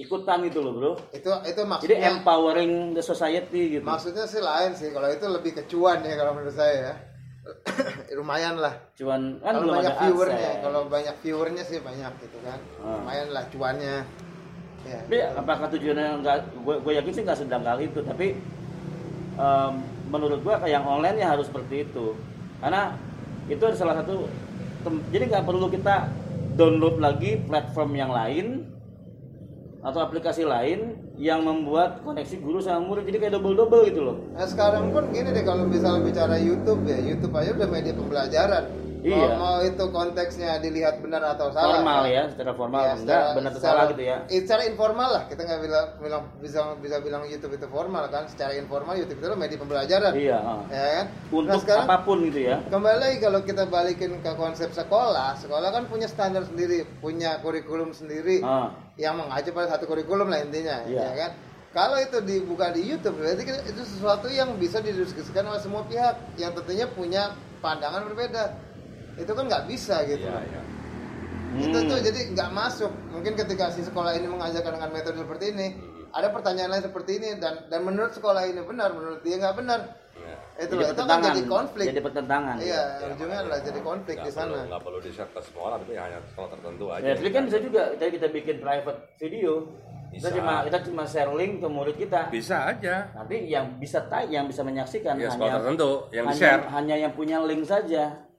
ikutan 0.02 0.38
gitu 0.50 0.60
loh 0.66 0.74
bro. 0.74 0.92
itu 1.14 1.30
itu 1.46 1.62
Jadi 1.62 1.70
maksudnya 1.70 2.10
empowering 2.10 2.74
the 2.98 3.04
society 3.06 3.78
gitu. 3.78 3.86
maksudnya 3.86 4.26
sih 4.26 4.42
lain 4.42 4.74
sih. 4.74 4.90
Kalau 4.90 5.08
itu 5.08 5.26
lebih 5.30 5.52
kecuan 5.62 6.02
ya 6.02 6.18
kalau 6.18 6.34
menurut 6.34 6.56
saya 6.58 6.76
ya. 6.76 6.94
Lumayan 8.18 8.58
lah. 8.58 8.74
Cuman 8.98 9.42
kan 9.42 9.54
kalau 9.58 9.74
banyak 9.78 9.96
viewernya, 9.98 10.52
kalau 10.62 10.82
banyak 10.90 11.16
viewernya 11.22 11.64
sih 11.66 11.78
banyak 11.82 12.12
gitu 12.22 12.38
kan. 12.42 12.60
Hmm. 12.82 13.02
Lumayan 13.02 13.28
lah 13.34 13.44
cuannya. 13.54 13.98
Ya. 14.82 15.00
Tapi 15.06 15.18
apakah 15.38 15.68
tujuannya 15.70 16.08
enggak 16.26 16.38
gue, 16.58 16.76
gue 16.82 16.94
yakin 16.98 17.12
sih 17.14 17.22
nggak 17.22 17.38
sedang 17.38 17.62
kali 17.62 17.86
itu 17.86 18.02
tapi 18.02 18.34
em, 19.38 19.74
menurut 20.10 20.42
gue 20.42 20.54
kayak 20.58 20.74
yang 20.74 20.86
online 20.90 21.22
ya 21.22 21.38
harus 21.38 21.48
seperti 21.48 21.86
itu 21.86 22.18
karena 22.60 22.98
itu 23.46 23.62
adalah 23.62 23.80
salah 23.80 23.96
satu 24.02 24.26
jadi 25.14 25.24
nggak 25.30 25.46
perlu 25.46 25.70
kita 25.70 26.10
download 26.58 26.98
lagi 26.98 27.38
platform 27.46 27.92
yang 27.94 28.12
lain 28.12 28.66
atau 29.82 30.00
aplikasi 30.02 30.46
lain 30.46 30.94
yang 31.18 31.42
membuat 31.42 32.06
koneksi 32.06 32.38
guru 32.38 32.62
sama 32.62 32.86
murid 32.86 33.10
jadi 33.10 33.18
kayak 33.18 33.34
double 33.38 33.58
double 33.58 33.82
gitu 33.90 34.02
loh 34.06 34.18
Nah 34.38 34.46
sekarang 34.46 34.94
pun 34.94 35.10
gini 35.10 35.34
deh 35.34 35.42
kalau 35.42 35.66
misalnya 35.66 36.06
bicara 36.06 36.38
YouTube 36.38 36.86
ya 36.86 36.98
YouTube 37.02 37.34
aja 37.34 37.50
udah 37.58 37.70
media 37.70 37.94
pembelajaran. 37.94 38.64
Iya. 39.02 39.34
Mau, 39.34 39.58
mau 39.58 39.58
itu 39.60 39.86
konteksnya 39.90 40.62
dilihat 40.62 41.02
benar 41.02 41.34
atau 41.34 41.50
salah. 41.50 41.82
formal 41.82 42.06
ya 42.06 42.30
secara 42.30 42.54
formal 42.54 42.80
Ya, 42.80 42.94
enggak 42.94 43.02
secara- 43.02 43.34
benar 43.34 43.50
atau 43.50 43.60
secara- 43.60 43.74
salah 43.76 43.92
gitu 43.92 44.04
ya 44.04 44.18
Secara 44.30 44.62
informal 44.64 45.10
lah 45.10 45.24
kita 45.26 45.42
nggak 45.42 45.60
bilang, 45.60 45.86
bilang 45.98 46.24
bisa 46.38 46.60
bisa 46.78 46.98
bilang 47.00 47.24
YouTube 47.26 47.54
itu 47.54 47.66
formal 47.66 48.04
kan. 48.08 48.24
Secara 48.26 48.54
informal 48.54 48.94
YouTube 48.96 49.18
itu 49.18 49.34
media 49.34 49.58
pembelajaran. 49.58 50.12
iya. 50.14 50.38
Ya 50.68 50.86
kan. 50.94 51.06
untuk 51.32 51.50
nah 51.50 51.58
sekarang 51.58 51.86
apa 51.86 51.98
pun 52.02 52.18
gitu 52.24 52.40
ya 52.44 52.58
kembali 52.64 52.98
lagi 52.98 53.18
kalau 53.20 53.40
kita 53.42 53.64
balikin 53.66 54.12
ke 54.18 54.32
konsep 54.36 54.70
sekolah, 54.70 55.34
sekolah 55.36 55.70
kan 55.72 55.84
punya 55.86 56.06
standar 56.06 56.46
sendiri, 56.46 56.86
punya 57.00 57.42
kurikulum 57.42 57.92
sendiri 57.92 58.40
ah. 58.42 58.70
yang 58.96 59.18
mengacu 59.18 59.50
pada 59.50 59.72
satu 59.72 59.86
kurikulum 59.86 60.28
lah 60.28 60.40
intinya, 60.40 60.86
Iya. 60.86 61.02
ya 61.02 61.14
kan? 61.18 61.32
Kalau 61.72 61.96
itu 61.98 62.20
dibuka 62.20 62.68
di 62.70 62.84
YouTube, 62.84 63.16
berarti 63.18 63.44
kan 63.44 63.64
itu 63.64 63.82
sesuatu 63.82 64.28
yang 64.28 64.60
bisa 64.60 64.78
didiskusikan 64.78 65.42
oleh 65.42 65.58
semua 65.58 65.82
pihak 65.82 66.36
yang 66.36 66.52
tentunya 66.52 66.84
punya 66.86 67.32
pandangan 67.58 68.04
berbeda. 68.06 68.52
Itu 69.16 69.32
kan 69.32 69.44
nggak 69.46 69.64
bisa 69.66 69.96
gitu. 70.06 70.24
Iya, 70.24 70.40
iya. 70.42 70.62
Itu 71.52 71.78
Hmm. 71.78 71.88
tuh 71.88 72.00
jadi 72.00 72.32
nggak 72.32 72.50
masuk. 72.50 72.92
Mungkin 73.12 73.34
ketika 73.36 73.68
si 73.70 73.82
sekolah 73.82 74.16
ini 74.16 74.24
mengajarkan 74.26 74.72
dengan 74.72 74.90
metode 74.90 75.20
seperti 75.20 75.52
ini, 75.52 75.68
ada 76.10 76.32
pertanyaan 76.32 76.70
lain 76.70 76.84
seperti 76.84 77.12
ini 77.18 77.30
dan 77.38 77.68
dan 77.68 77.82
menurut 77.82 78.12
sekolah 78.12 78.44
ini 78.46 78.62
benar, 78.62 78.92
menurut 78.92 79.20
dia 79.20 79.36
nggak 79.36 79.56
benar. 79.58 79.80
Iya. 80.14 80.36
Itu 80.62 80.74
jadi 80.74 80.84
itu 80.86 80.94
kan 80.94 80.96
pertentangan 80.96 81.28
jadi 81.28 81.42
konflik. 81.50 81.86
jadi 81.88 82.02
pertentangan 82.02 82.56
Iya, 82.58 82.84
ujungnya 83.10 83.40
adalah 83.42 83.60
jadi 83.60 83.80
konflik 83.82 84.16
Nggak 84.16 84.28
di 84.28 84.32
sana. 84.32 84.60
nggak 84.64 84.82
perlu 84.82 85.00
di 85.00 85.12
share 85.12 85.28
ke 85.28 85.40
semua 85.42 85.64
orang 85.66 85.80
tapi 85.82 85.94
hanya 85.98 86.20
sekolah 86.24 86.50
tertentu 86.52 86.86
aja 86.88 87.02
ya 87.02 87.14
tapi 87.16 87.30
kan 87.32 87.44
bisa 87.48 87.58
juga 87.60 87.82
kita 87.90 88.04
kita 88.12 88.28
bikin 88.30 88.56
private 88.60 89.00
video 89.18 89.54
kita 90.12 90.28
Bisa. 90.28 90.38
cuma 90.38 90.54
kita 90.62 90.78
cuma 90.86 91.04
share 91.04 91.32
link 91.34 91.54
ke 91.58 91.68
murid 91.68 91.96
kita 91.98 92.22
bisa 92.30 92.58
aja 92.68 92.96
nanti 93.12 93.38
yang 93.48 93.66
bisa 93.76 94.00
tay 94.06 94.30
yang 94.30 94.46
bisa 94.46 94.62
menyaksikan 94.62 95.16
ya 95.16 95.32
hanya 95.32 95.58
tertentu 95.58 95.92
yang 96.12 96.26
di 96.26 96.30
hanya, 96.30 96.38
share 96.38 96.64
hanya 96.70 96.96
yang 97.00 97.12
punya 97.12 97.38
link 97.42 97.64
saja 97.64 98.04
Ya, 98.12 98.31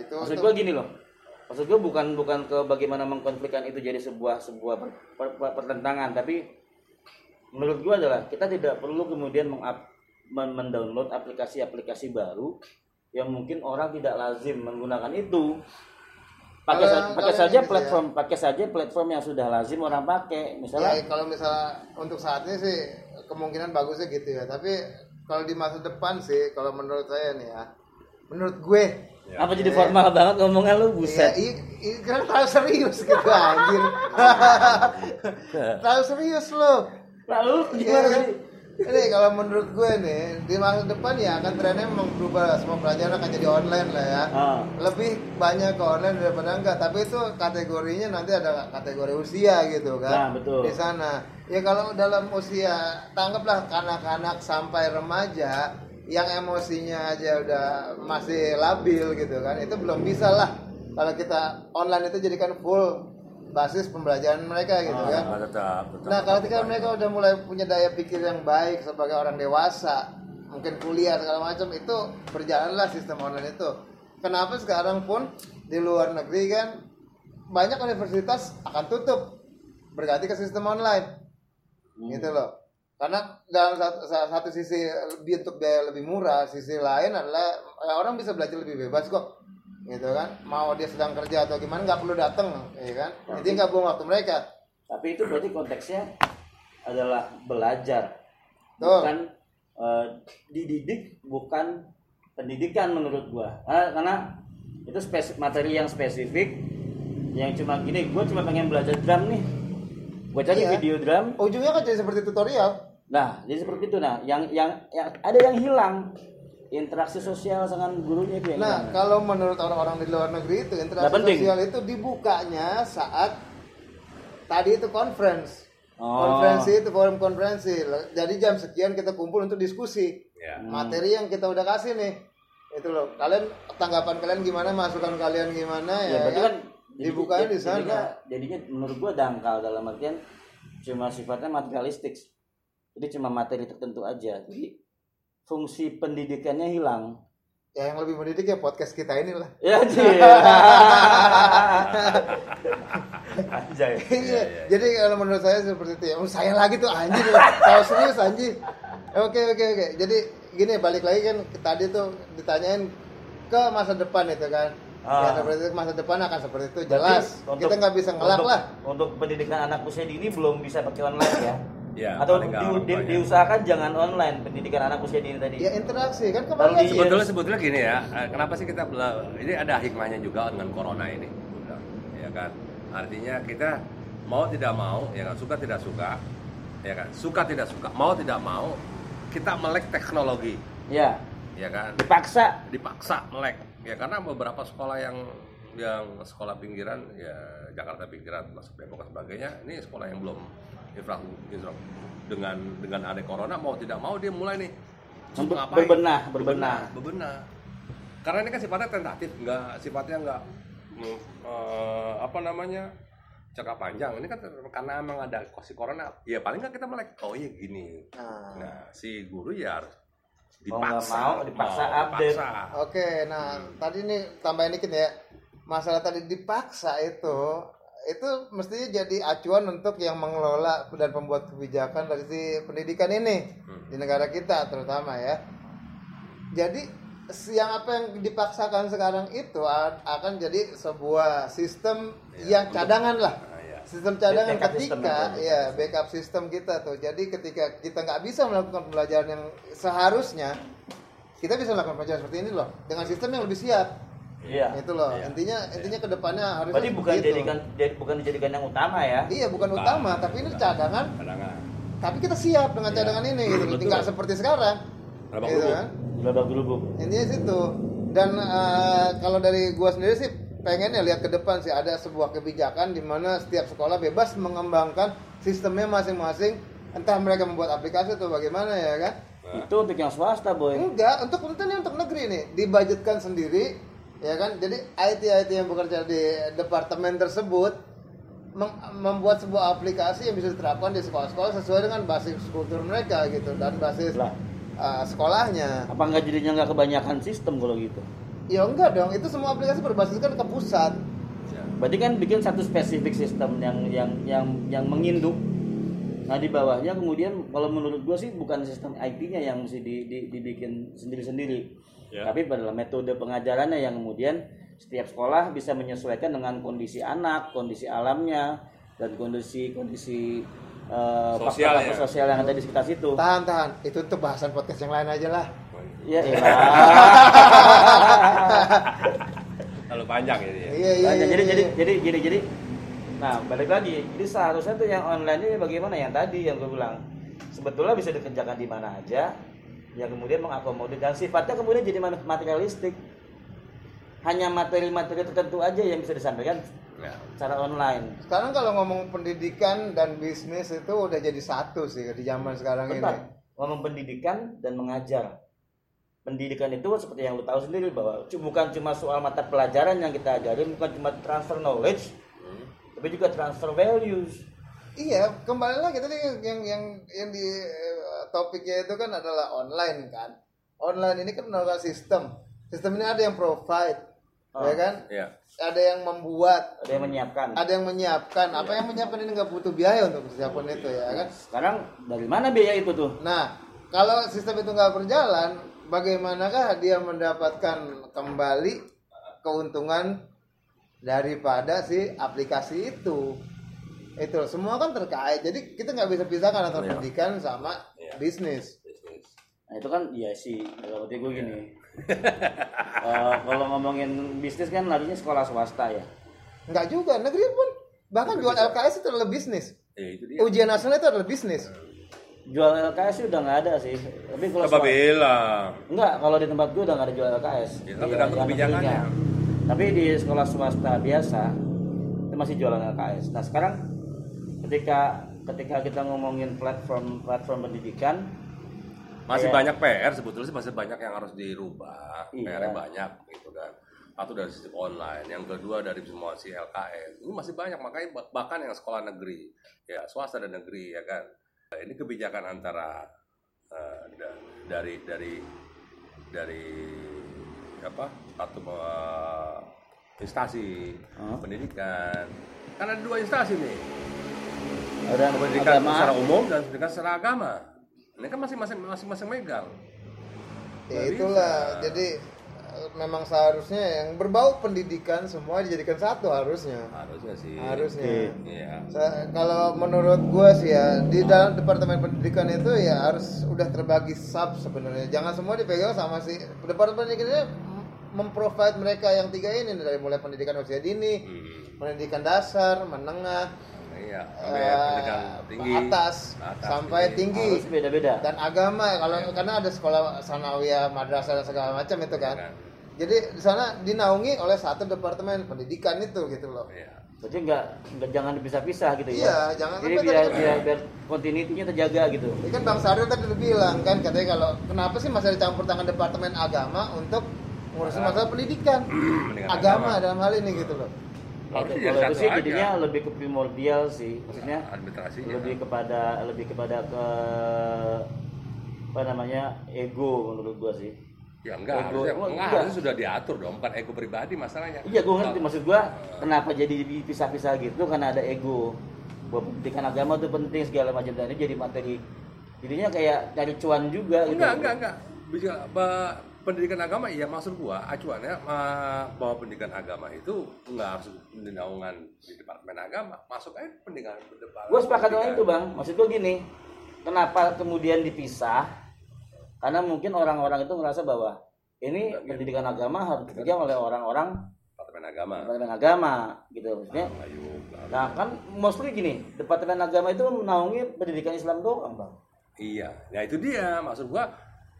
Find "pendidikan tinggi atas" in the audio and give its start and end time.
484.76-486.16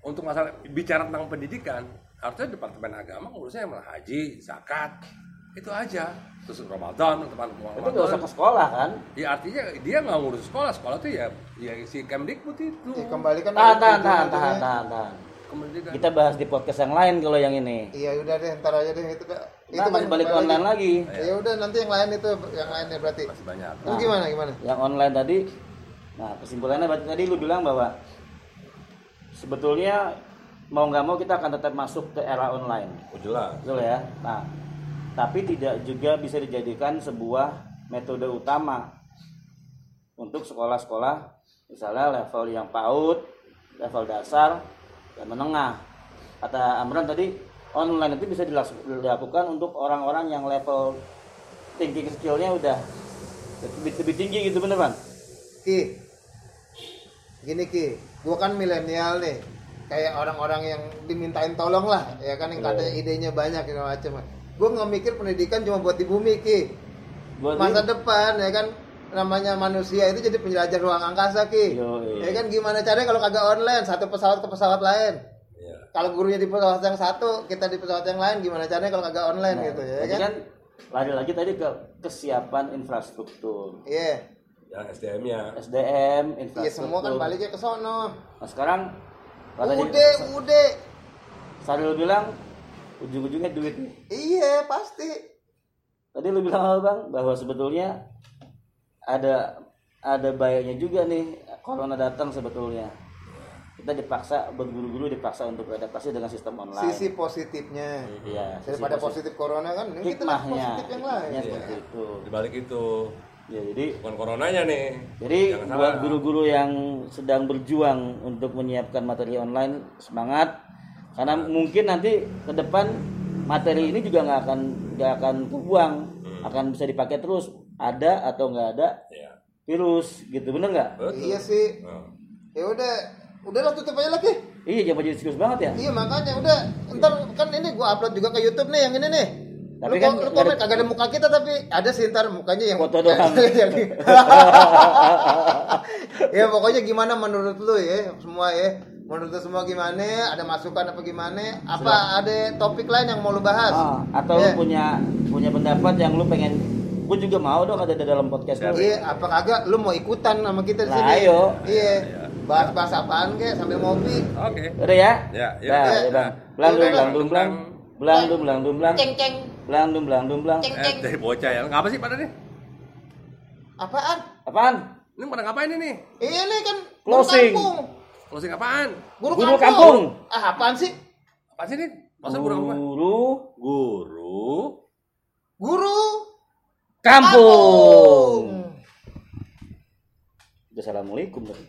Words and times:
untuk 0.01 0.25
masalah 0.25 0.53
bicara 0.73 1.05
tentang 1.07 1.29
pendidikan 1.29 1.83
harusnya 2.21 2.53
departemen 2.53 2.93
agama 2.93 3.33
ngurusnya 3.33 3.65
yang 3.65 3.81
haji, 3.81 4.21
zakat 4.41 4.93
itu 5.57 5.71
aja 5.73 6.15
terus 6.47 6.63
Ramadan 6.67 7.27
teman 7.27 7.49
Itu 7.53 7.89
nggak 7.91 8.07
usah 8.11 8.21
ke 8.21 8.29
sekolah 8.29 8.69
kan? 8.71 8.91
Ya 9.15 9.27
artinya 9.39 9.63
dia 9.83 9.99
nggak 10.03 10.19
ngurus 10.19 10.43
sekolah, 10.51 10.71
sekolah 10.75 10.97
tuh 10.99 11.11
ya 11.11 11.27
ya 11.61 11.73
si 11.85 12.03
Kemdikbud 12.03 12.59
itu. 12.59 12.91
Ya, 12.97 13.07
kembali 13.07 13.41
kan 13.45 13.53
Tahan, 13.55 13.77
tahan, 13.79 14.01
tahan, 14.01 14.27
tahan, 14.31 14.57
tahan, 14.59 14.85
tahan. 14.89 15.15
Kita 15.91 16.15
bahas 16.15 16.39
di 16.39 16.47
podcast 16.47 16.79
yang 16.79 16.95
lain 16.95 17.19
kalau 17.19 17.39
yang 17.39 17.55
ini. 17.59 17.91
Iya 17.91 18.23
udah 18.23 18.35
deh 18.39 18.51
ntar 18.63 18.71
aja 18.71 18.91
deh 18.95 19.03
itu. 19.03 19.25
Nah, 19.27 19.87
masih 19.91 20.07
balik 20.07 20.27
ke 20.31 20.35
online 20.35 20.65
lagi. 20.65 20.95
Ya 21.11 21.35
udah 21.35 21.53
nanti 21.59 21.77
yang 21.83 21.91
lain 21.91 22.09
itu 22.15 22.31
yang 22.55 22.71
lainnya 22.71 22.99
berarti. 23.03 23.23
masih 23.27 23.45
banyak. 23.47 23.75
Lu 23.83 23.95
gimana 23.99 24.25
gimana? 24.31 24.53
Yang 24.63 24.79
online 24.79 25.15
tadi, 25.15 25.39
nah 26.15 26.31
kesimpulannya 26.39 26.87
berarti 26.87 27.07
tadi 27.11 27.23
lu 27.27 27.37
bilang 27.39 27.67
bahwa 27.67 27.99
sebetulnya 29.41 30.13
mau 30.69 30.87
nggak 30.87 31.05
mau 31.09 31.17
kita 31.17 31.41
akan 31.41 31.57
tetap 31.57 31.73
masuk 31.73 32.13
ke 32.13 32.21
era 32.21 32.53
online, 32.53 32.93
Oh, 33.11 33.19
jelas. 33.19 33.57
betul 33.65 33.81
ya. 33.81 34.05
Nah, 34.21 34.45
tapi 35.17 35.43
tidak 35.43 35.83
juga 35.83 36.21
bisa 36.21 36.37
dijadikan 36.39 37.01
sebuah 37.01 37.57
metode 37.91 38.29
utama 38.29 38.93
untuk 40.15 40.45
sekolah-sekolah 40.45 41.41
misalnya 41.73 42.23
level 42.23 42.45
yang 42.53 42.69
PAUD, 42.69 43.19
level 43.81 44.05
dasar 44.07 44.61
dan 45.17 45.27
menengah. 45.27 45.81
Kata 46.39 46.85
Amran 46.85 47.09
tadi 47.09 47.35
online 47.75 48.21
itu 48.21 48.27
bisa 48.31 48.45
dilakukan 48.47 49.45
untuk 49.59 49.75
orang-orang 49.75 50.31
yang 50.31 50.45
level 50.47 50.95
thinking 51.81 52.07
skillnya 52.13 52.53
udah 52.53 52.79
lebih, 53.81 53.93
lebih 54.05 54.15
tinggi 54.15 54.39
gitu 54.53 54.61
bener 54.63 54.79
Bang? 54.79 54.95
Ki. 55.67 55.99
Gini 57.41 57.65
Ki, 57.67 57.97
gua 58.21 58.37
kan 58.37 58.53
milenial 58.55 59.19
nih. 59.19 59.39
Kayak 59.87 60.13
orang-orang 60.17 60.63
yang 60.65 60.83
dimintain 61.05 61.53
tolong 61.55 61.83
lah, 61.85 62.15
ya 62.23 62.39
kan 62.39 62.47
yang 62.49 62.63
katanya 62.63 62.93
idenya 62.95 63.31
banyak 63.31 63.67
segala 63.67 63.93
macam. 63.93 64.23
Gua 64.55 64.69
nggak 64.71 64.89
mikir 64.89 65.13
pendidikan 65.15 65.61
cuma 65.61 65.79
buat 65.79 65.97
di 65.97 66.05
bumi 66.05 66.39
Ki. 66.39 66.71
Buat 67.41 67.59
Masa 67.59 67.83
lu- 67.83 67.89
depan 67.91 68.39
ya 68.39 68.51
kan 68.51 68.67
namanya 69.11 69.59
manusia 69.59 70.07
itu 70.07 70.23
jadi 70.23 70.39
penjelajah 70.39 70.79
ruang 70.79 71.03
angkasa 71.03 71.51
Ki. 71.51 71.75
Yoi. 71.75 72.23
Ya 72.23 72.31
kan 72.33 72.47
gimana 72.47 72.79
caranya 72.81 73.09
kalau 73.09 73.21
kagak 73.21 73.43
online 73.43 73.83
satu 73.83 74.07
pesawat 74.07 74.39
ke 74.39 74.47
pesawat 74.47 74.79
lain. 74.79 75.15
Iya. 75.59 75.75
Kalau 75.91 76.15
gurunya 76.15 76.39
di 76.39 76.47
pesawat 76.47 76.79
yang 76.81 76.95
satu, 76.95 77.45
kita 77.45 77.67
di 77.67 77.77
pesawat 77.77 78.07
yang 78.07 78.17
lain 78.17 78.37
gimana 78.41 78.65
caranya 78.65 78.95
kalau 78.95 79.05
kagak 79.05 79.27
online 79.27 79.59
Nah, 79.59 79.67
gitu 79.67 79.81
ya 79.83 80.07
kan? 80.07 80.21
kan 80.21 80.35
lari 80.91 81.13
lagi 81.13 81.33
tadi 81.33 81.53
ke 81.55 81.69
kesiapan 81.99 82.65
infrastruktur, 82.73 83.83
Iya. 83.85 84.23
Yang 84.71 84.87
SDM-nya. 84.95 85.41
SDM, 85.59 86.25
Iya 86.31 86.41
infrastruktur. 86.41 86.71
semua 86.87 86.99
kan 87.01 87.13
baliknya 87.19 87.49
ke 87.51 87.59
sono. 87.59 87.99
Nah 88.15 88.49
sekarang 88.49 88.81
kata 89.55 89.73
dia- 89.73 89.83
Udah, 89.83 90.11
udah. 90.39 90.67
Saril 91.61 91.93
bilang 91.93 92.31
ujung-ujungnya 93.01 93.51
duit 93.51 93.75
nih. 93.75 93.93
Iya, 94.09 94.65
pasti. 94.65 95.11
Tadi 96.11 96.27
lu 96.29 96.41
bilang 96.41 96.63
apa 96.65 96.79
bang 96.81 96.99
bahwa 97.11 97.33
sebetulnya 97.35 98.07
ada 99.01 99.59
ada 100.01 100.31
baiknya 100.33 100.75
juga 100.75 101.05
nih 101.05 101.35
corona 101.61 101.95
datang 101.95 102.31
sebetulnya. 102.31 102.89
Kita 103.75 103.97
dipaksa 103.97 104.53
berguru-guru 104.53 105.09
dipaksa 105.09 105.49
untuk 105.49 105.65
beradaptasi 105.65 106.13
dengan 106.13 106.29
sistem 106.29 106.53
online. 106.59 106.85
Sisi 106.87 107.11
positifnya. 107.11 108.05
Iya, 108.23 108.61
sisi 108.61 108.77
Daripada 108.77 108.97
positif. 108.97 109.33
positif 109.33 109.33
corona 109.35 109.73
kan, 109.73 109.87
ini 109.89 110.05
kita 110.05 110.25
positif 110.27 110.87
yang 110.87 111.01
lain. 111.01 111.29
hikmahnya 111.33 111.41
seperti 111.41 111.73
itu. 111.81 112.05
Di 112.21 112.31
balik 112.31 112.53
itu 112.55 112.85
Ya 113.51 113.61
jadi 113.67 113.99
bukan 113.99 114.15
coronanya 114.15 114.63
nih. 114.63 114.85
Jadi 115.19 115.41
buat 115.67 115.95
guru-guru 115.99 116.47
yang 116.47 116.71
sedang 117.11 117.51
berjuang 117.51 118.23
untuk 118.23 118.55
menyiapkan 118.55 119.03
materi 119.03 119.35
online 119.37 119.99
semangat 119.99 120.63
karena 121.19 121.35
mungkin 121.35 121.91
nanti 121.91 122.23
ke 122.47 122.53
depan 122.55 122.95
materi 123.51 123.91
ini 123.91 123.99
juga 124.07 124.23
nggak 124.23 124.41
akan 124.47 124.61
nggak 124.95 125.13
akan 125.19 125.37
kebuang 125.51 125.93
akan 126.47 126.65
bisa 126.71 126.87
dipakai 126.87 127.19
terus 127.19 127.51
ada 127.75 128.23
atau 128.25 128.55
nggak 128.55 128.69
ada 128.79 128.89
Iya. 129.11 129.31
virus 129.67 130.23
gitu 130.31 130.55
bener 130.55 130.71
nggak? 130.71 130.91
Iya 131.19 131.39
sih. 131.43 131.83
Oh. 131.83 132.07
Ya 132.55 132.71
udah, 132.71 132.93
udahlah 133.43 133.75
tutup 133.75 133.99
aja 133.99 134.15
lagi. 134.15 134.31
Iya 134.63 134.93
jangan 134.93 135.03
jadi 135.03 135.17
serius 135.19 135.39
banget 135.41 135.59
ya. 135.67 135.71
Iya 135.75 135.91
makanya 135.91 136.33
udah, 136.39 136.59
ntar 137.03 137.13
kan 137.35 137.49
ini 137.51 137.75
gua 137.75 137.99
upload 137.99 138.15
juga 138.15 138.31
ke 138.31 138.47
YouTube 138.47 138.71
nih 138.71 138.81
yang 138.87 138.95
ini 138.95 139.09
nih. 139.11 139.27
Tapi 139.81 139.93
lu, 139.93 139.99
kan 139.99 140.13
lu 140.15 140.31
komen 140.31 140.51
ada- 140.51 140.59
kagak 140.61 140.77
ada 140.77 140.85
muka 140.85 141.07
kita 141.09 141.27
tapi 141.27 141.51
ada 141.67 141.89
sih 141.89 142.09
ntar 142.09 142.29
mukanya 142.29 142.65
yang 142.67 142.79
Foto 142.79 143.01
doang. 143.01 143.33
Jadi- 143.57 143.91
ya 146.31 146.45
pokoknya 146.47 146.81
gimana 146.83 147.13
menurut 147.15 147.57
lu 147.57 147.75
ya 147.77 148.15
semua 148.15 148.51
ya 148.51 148.79
menurut 149.03 149.29
lu 149.31 149.39
semua 149.41 149.63
gimana 149.65 150.31
ada 150.31 150.43
masukan 150.45 150.85
apa 150.87 151.01
gimana 151.01 151.59
apa 151.65 152.21
ada 152.21 152.55
topik 152.57 152.87
lain 152.87 153.09
yang 153.09 153.19
mau 153.19 153.31
lu 153.31 153.41
bahas 153.41 153.73
Ah, 153.73 153.99
atau 154.15 154.37
Iya. 154.37 154.53
lu 154.53 154.59
punya 154.59 154.85
punya 155.27 155.49
pendapat 155.51 155.95
yang 155.97 156.13
lu 156.15 156.25
pengen 156.25 156.53
gue 157.09 157.17
juga 157.19 157.39
mau 157.39 157.65
dong 157.65 157.77
ada 157.77 157.91
di 157.91 158.05
dalam 158.05 158.29
podcast 158.29 158.63
lu. 158.63 158.79
Iya, 158.79 159.03
apa 159.03 159.27
kagak 159.27 159.61
lu 159.67 159.77
mau 159.77 159.91
ikutan 159.91 160.39
sama 160.39 160.63
kita 160.63 160.85
di 160.85 160.93
sini? 160.93 161.11
ayo. 161.19 161.55
Iya. 161.67 161.91
Bahas-bahas 162.47 162.93
apaan 162.95 163.35
kek 163.35 163.59
sambil 163.59 163.79
ngopi. 163.79 164.23
Oke. 164.39 164.71
Udah 164.79 164.95
ya? 164.95 165.13
Ya, 165.35 165.49
ya. 165.59 165.61
Ya. 165.67 165.83
ya. 166.07 166.25
Belang 166.55 166.75
belang 166.79 167.11
belang. 167.11 167.51
Belang 167.99 167.99
belang 167.99 168.21
belang. 168.31 168.59
Belang 168.63 168.77
belang. 168.79 168.95
Ceng 169.71 170.75
Eh, 170.75 170.83
ceng. 170.83 170.99
dari 171.01 171.17
bocah 171.17 171.51
ya. 171.51 171.61
Ngapa 171.65 171.87
sih 171.89 171.99
pada 171.99 172.15
nih? 172.15 172.31
Apaan? 173.77 174.19
Apaan? 174.45 174.75
Ini 175.15 175.25
pada 175.25 175.43
ngapain 175.43 175.71
ini? 175.71 175.91
Ini 176.19 176.57
kan 176.63 176.77
guru 177.01 177.23
Closing. 177.23 177.53
kampung. 177.53 177.77
Closing 178.29 178.53
apaan? 178.53 178.89
Guru, 179.19 179.33
Guru 179.35 179.55
kampung. 179.55 179.61
kampung. 179.61 179.99
Ah, 180.29 180.53
apaan 180.53 180.75
sih? 180.75 180.91
Apa 181.51 181.65
sih 181.65 181.77
ini? 181.77 181.87
Masa 182.19 182.37
guru 182.37 182.55
apa? 182.59 182.75
Guru 182.75 183.19
Guru 183.57 184.49
Guru 185.57 186.01
kampung. 187.01 188.45
Udah 190.71 190.81
assalamualaikum 190.81 191.43
tadi. 191.45 191.65